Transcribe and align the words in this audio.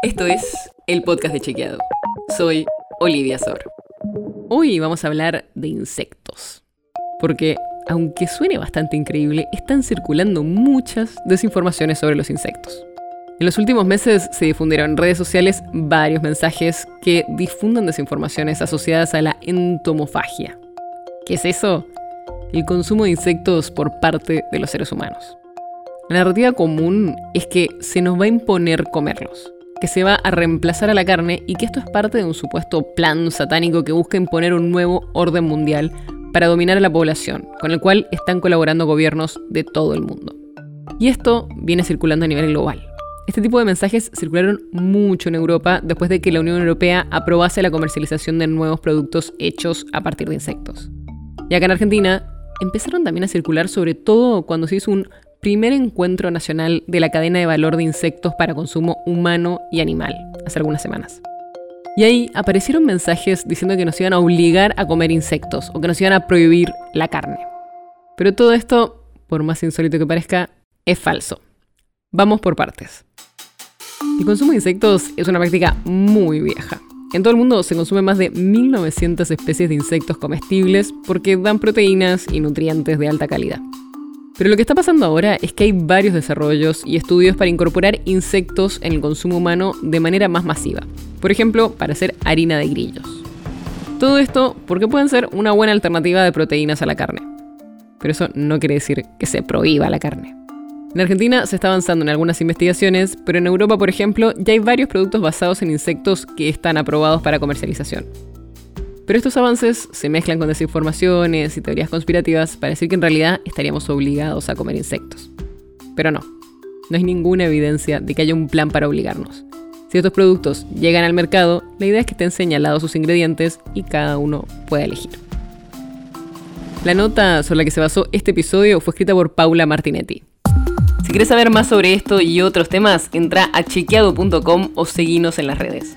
Esto 0.00 0.26
es 0.26 0.70
el 0.86 1.02
podcast 1.02 1.34
de 1.34 1.40
Chequeado. 1.40 1.78
Soy 2.36 2.64
Olivia 3.00 3.36
Sor. 3.36 3.58
Hoy 4.48 4.78
vamos 4.78 5.02
a 5.02 5.08
hablar 5.08 5.46
de 5.56 5.66
insectos. 5.66 6.62
Porque, 7.18 7.56
aunque 7.88 8.28
suene 8.28 8.58
bastante 8.58 8.96
increíble, 8.96 9.48
están 9.52 9.82
circulando 9.82 10.44
muchas 10.44 11.16
desinformaciones 11.24 11.98
sobre 11.98 12.14
los 12.14 12.30
insectos. 12.30 12.86
En 13.40 13.46
los 13.46 13.58
últimos 13.58 13.84
meses 13.86 14.28
se 14.30 14.44
difundieron 14.44 14.92
en 14.92 14.96
redes 14.96 15.18
sociales 15.18 15.64
varios 15.72 16.22
mensajes 16.22 16.86
que 17.02 17.24
difunden 17.30 17.86
desinformaciones 17.86 18.62
asociadas 18.62 19.14
a 19.14 19.22
la 19.22 19.36
entomofagia. 19.40 20.56
¿Qué 21.26 21.34
es 21.34 21.44
eso? 21.44 21.84
El 22.52 22.64
consumo 22.66 23.02
de 23.02 23.10
insectos 23.10 23.72
por 23.72 23.98
parte 23.98 24.44
de 24.52 24.58
los 24.60 24.70
seres 24.70 24.92
humanos. 24.92 25.36
La 26.08 26.18
narrativa 26.18 26.52
común 26.52 27.16
es 27.34 27.48
que 27.48 27.68
se 27.80 28.00
nos 28.00 28.18
va 28.18 28.26
a 28.26 28.28
imponer 28.28 28.84
comerlos, 28.84 29.52
que 29.80 29.88
se 29.88 30.04
va 30.04 30.14
a 30.14 30.30
reemplazar 30.30 30.90
a 30.90 30.94
la 30.94 31.04
carne 31.04 31.42
y 31.46 31.54
que 31.54 31.66
esto 31.66 31.80
es 31.80 31.86
parte 31.90 32.18
de 32.18 32.24
un 32.24 32.34
supuesto 32.34 32.94
plan 32.94 33.30
satánico 33.30 33.84
que 33.84 33.92
busca 33.92 34.16
imponer 34.16 34.52
un 34.54 34.70
nuevo 34.70 35.08
orden 35.14 35.44
mundial 35.44 35.92
para 36.32 36.46
dominar 36.46 36.76
a 36.76 36.80
la 36.80 36.92
población, 36.92 37.48
con 37.60 37.70
el 37.70 37.80
cual 37.80 38.08
están 38.10 38.40
colaborando 38.40 38.86
gobiernos 38.86 39.40
de 39.50 39.64
todo 39.64 39.94
el 39.94 40.02
mundo. 40.02 40.34
Y 40.98 41.08
esto 41.08 41.48
viene 41.56 41.84
circulando 41.84 42.24
a 42.24 42.28
nivel 42.28 42.48
global. 42.48 42.84
Este 43.26 43.42
tipo 43.42 43.58
de 43.58 43.66
mensajes 43.66 44.10
circularon 44.18 44.60
mucho 44.72 45.28
en 45.28 45.34
Europa 45.34 45.80
después 45.82 46.08
de 46.08 46.20
que 46.20 46.32
la 46.32 46.40
Unión 46.40 46.58
Europea 46.58 47.06
aprobase 47.10 47.62
la 47.62 47.70
comercialización 47.70 48.38
de 48.38 48.46
nuevos 48.46 48.80
productos 48.80 49.34
hechos 49.38 49.84
a 49.92 50.00
partir 50.00 50.28
de 50.28 50.34
insectos. 50.34 50.90
Y 51.50 51.54
acá 51.54 51.66
en 51.66 51.72
Argentina 51.72 52.26
empezaron 52.60 53.04
también 53.04 53.24
a 53.24 53.28
circular 53.28 53.68
sobre 53.68 53.94
todo 53.94 54.46
cuando 54.46 54.66
se 54.66 54.76
hizo 54.76 54.90
un 54.90 55.08
primer 55.40 55.72
encuentro 55.72 56.30
nacional 56.30 56.82
de 56.86 57.00
la 57.00 57.10
cadena 57.10 57.38
de 57.38 57.46
valor 57.46 57.76
de 57.76 57.84
insectos 57.84 58.34
para 58.36 58.54
consumo 58.54 58.98
humano 59.06 59.60
y 59.70 59.80
animal, 59.80 60.14
hace 60.46 60.58
algunas 60.58 60.82
semanas. 60.82 61.20
Y 61.96 62.04
ahí 62.04 62.30
aparecieron 62.34 62.84
mensajes 62.84 63.46
diciendo 63.46 63.76
que 63.76 63.84
nos 63.84 64.00
iban 64.00 64.12
a 64.12 64.18
obligar 64.18 64.72
a 64.76 64.86
comer 64.86 65.10
insectos 65.10 65.70
o 65.74 65.80
que 65.80 65.88
nos 65.88 66.00
iban 66.00 66.12
a 66.12 66.26
prohibir 66.26 66.70
la 66.94 67.08
carne. 67.08 67.38
Pero 68.16 68.34
todo 68.34 68.52
esto, 68.52 69.04
por 69.26 69.42
más 69.42 69.62
insólito 69.62 69.98
que 69.98 70.06
parezca, 70.06 70.50
es 70.84 70.98
falso. 70.98 71.40
Vamos 72.12 72.40
por 72.40 72.56
partes. 72.56 73.04
El 74.18 74.24
consumo 74.24 74.52
de 74.52 74.56
insectos 74.56 75.10
es 75.16 75.28
una 75.28 75.38
práctica 75.38 75.76
muy 75.84 76.40
vieja. 76.40 76.80
En 77.12 77.22
todo 77.22 77.30
el 77.30 77.36
mundo 77.36 77.62
se 77.62 77.74
consumen 77.74 78.04
más 78.04 78.18
de 78.18 78.30
1900 78.30 79.30
especies 79.30 79.68
de 79.68 79.74
insectos 79.74 80.18
comestibles 80.18 80.92
porque 81.06 81.36
dan 81.36 81.58
proteínas 81.58 82.26
y 82.30 82.40
nutrientes 82.40 82.98
de 82.98 83.08
alta 83.08 83.26
calidad. 83.26 83.60
Pero 84.38 84.50
lo 84.50 84.56
que 84.56 84.62
está 84.62 84.76
pasando 84.76 85.04
ahora 85.04 85.34
es 85.34 85.52
que 85.52 85.64
hay 85.64 85.72
varios 85.72 86.14
desarrollos 86.14 86.82
y 86.86 86.96
estudios 86.96 87.36
para 87.36 87.50
incorporar 87.50 88.00
insectos 88.04 88.78
en 88.82 88.92
el 88.92 89.00
consumo 89.00 89.36
humano 89.36 89.72
de 89.82 89.98
manera 89.98 90.28
más 90.28 90.44
masiva. 90.44 90.82
Por 91.20 91.32
ejemplo, 91.32 91.72
para 91.72 91.92
hacer 91.92 92.14
harina 92.24 92.56
de 92.56 92.68
grillos. 92.68 93.04
Todo 93.98 94.18
esto 94.18 94.54
porque 94.66 94.86
pueden 94.86 95.08
ser 95.08 95.28
una 95.32 95.50
buena 95.50 95.72
alternativa 95.72 96.22
de 96.22 96.30
proteínas 96.30 96.80
a 96.82 96.86
la 96.86 96.94
carne. 96.94 97.20
Pero 97.98 98.12
eso 98.12 98.28
no 98.34 98.60
quiere 98.60 98.76
decir 98.76 99.04
que 99.18 99.26
se 99.26 99.42
prohíba 99.42 99.90
la 99.90 99.98
carne. 99.98 100.36
En 100.94 101.00
Argentina 101.00 101.44
se 101.44 101.56
está 101.56 101.68
avanzando 101.68 102.04
en 102.04 102.08
algunas 102.08 102.40
investigaciones, 102.40 103.18
pero 103.26 103.38
en 103.38 103.46
Europa, 103.48 103.76
por 103.76 103.88
ejemplo, 103.88 104.32
ya 104.36 104.52
hay 104.52 104.60
varios 104.60 104.88
productos 104.88 105.20
basados 105.20 105.62
en 105.62 105.72
insectos 105.72 106.26
que 106.26 106.48
están 106.48 106.76
aprobados 106.76 107.22
para 107.22 107.40
comercialización. 107.40 108.06
Pero 109.08 109.16
estos 109.16 109.38
avances 109.38 109.88
se 109.90 110.10
mezclan 110.10 110.38
con 110.38 110.48
desinformaciones 110.48 111.56
y 111.56 111.62
teorías 111.62 111.88
conspirativas 111.88 112.58
para 112.58 112.68
decir 112.70 112.90
que 112.90 112.94
en 112.94 113.00
realidad 113.00 113.40
estaríamos 113.46 113.88
obligados 113.88 114.50
a 114.50 114.54
comer 114.54 114.76
insectos. 114.76 115.30
Pero 115.96 116.10
no, 116.10 116.20
no 116.90 116.96
hay 116.96 117.02
ninguna 117.02 117.46
evidencia 117.46 118.00
de 118.00 118.14
que 118.14 118.20
haya 118.20 118.34
un 118.34 118.48
plan 118.48 118.70
para 118.70 118.86
obligarnos. 118.86 119.46
Si 119.90 119.96
estos 119.96 120.12
productos 120.12 120.66
llegan 120.74 121.04
al 121.04 121.14
mercado, 121.14 121.64
la 121.78 121.86
idea 121.86 122.00
es 122.00 122.06
que 122.06 122.12
estén 122.12 122.30
señalados 122.30 122.82
sus 122.82 122.96
ingredientes 122.96 123.60
y 123.72 123.82
cada 123.82 124.18
uno 124.18 124.44
pueda 124.68 124.84
elegir. 124.84 125.12
La 126.84 126.92
nota 126.92 127.42
sobre 127.42 127.56
la 127.56 127.64
que 127.64 127.70
se 127.70 127.80
basó 127.80 128.08
este 128.12 128.32
episodio 128.32 128.78
fue 128.78 128.92
escrita 128.92 129.14
por 129.14 129.32
Paula 129.32 129.64
Martinetti. 129.64 130.22
Si 131.04 131.08
quieres 131.08 131.28
saber 131.28 131.48
más 131.48 131.66
sobre 131.66 131.94
esto 131.94 132.20
y 132.20 132.42
otros 132.42 132.68
temas, 132.68 133.08
entra 133.14 133.48
a 133.54 133.62
chequeado.com 133.62 134.72
o 134.74 134.84
seguinos 134.84 135.38
en 135.38 135.46
las 135.46 135.58
redes. 135.58 135.96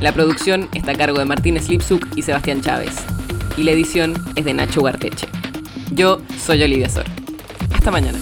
La 0.00 0.12
producción 0.12 0.68
está 0.74 0.92
a 0.92 0.96
cargo 0.96 1.18
de 1.18 1.24
Martín 1.24 1.58
Slipsuk 1.60 2.06
y 2.16 2.22
Sebastián 2.22 2.60
Chávez. 2.60 2.94
Y 3.56 3.62
la 3.62 3.70
edición 3.70 4.14
es 4.36 4.44
de 4.44 4.54
Nacho 4.54 4.80
Guarteche. 4.80 5.28
Yo 5.92 6.20
soy 6.38 6.62
Olivia 6.62 6.88
Sor. 6.88 7.04
Hasta 7.72 7.90
mañana. 7.90 8.18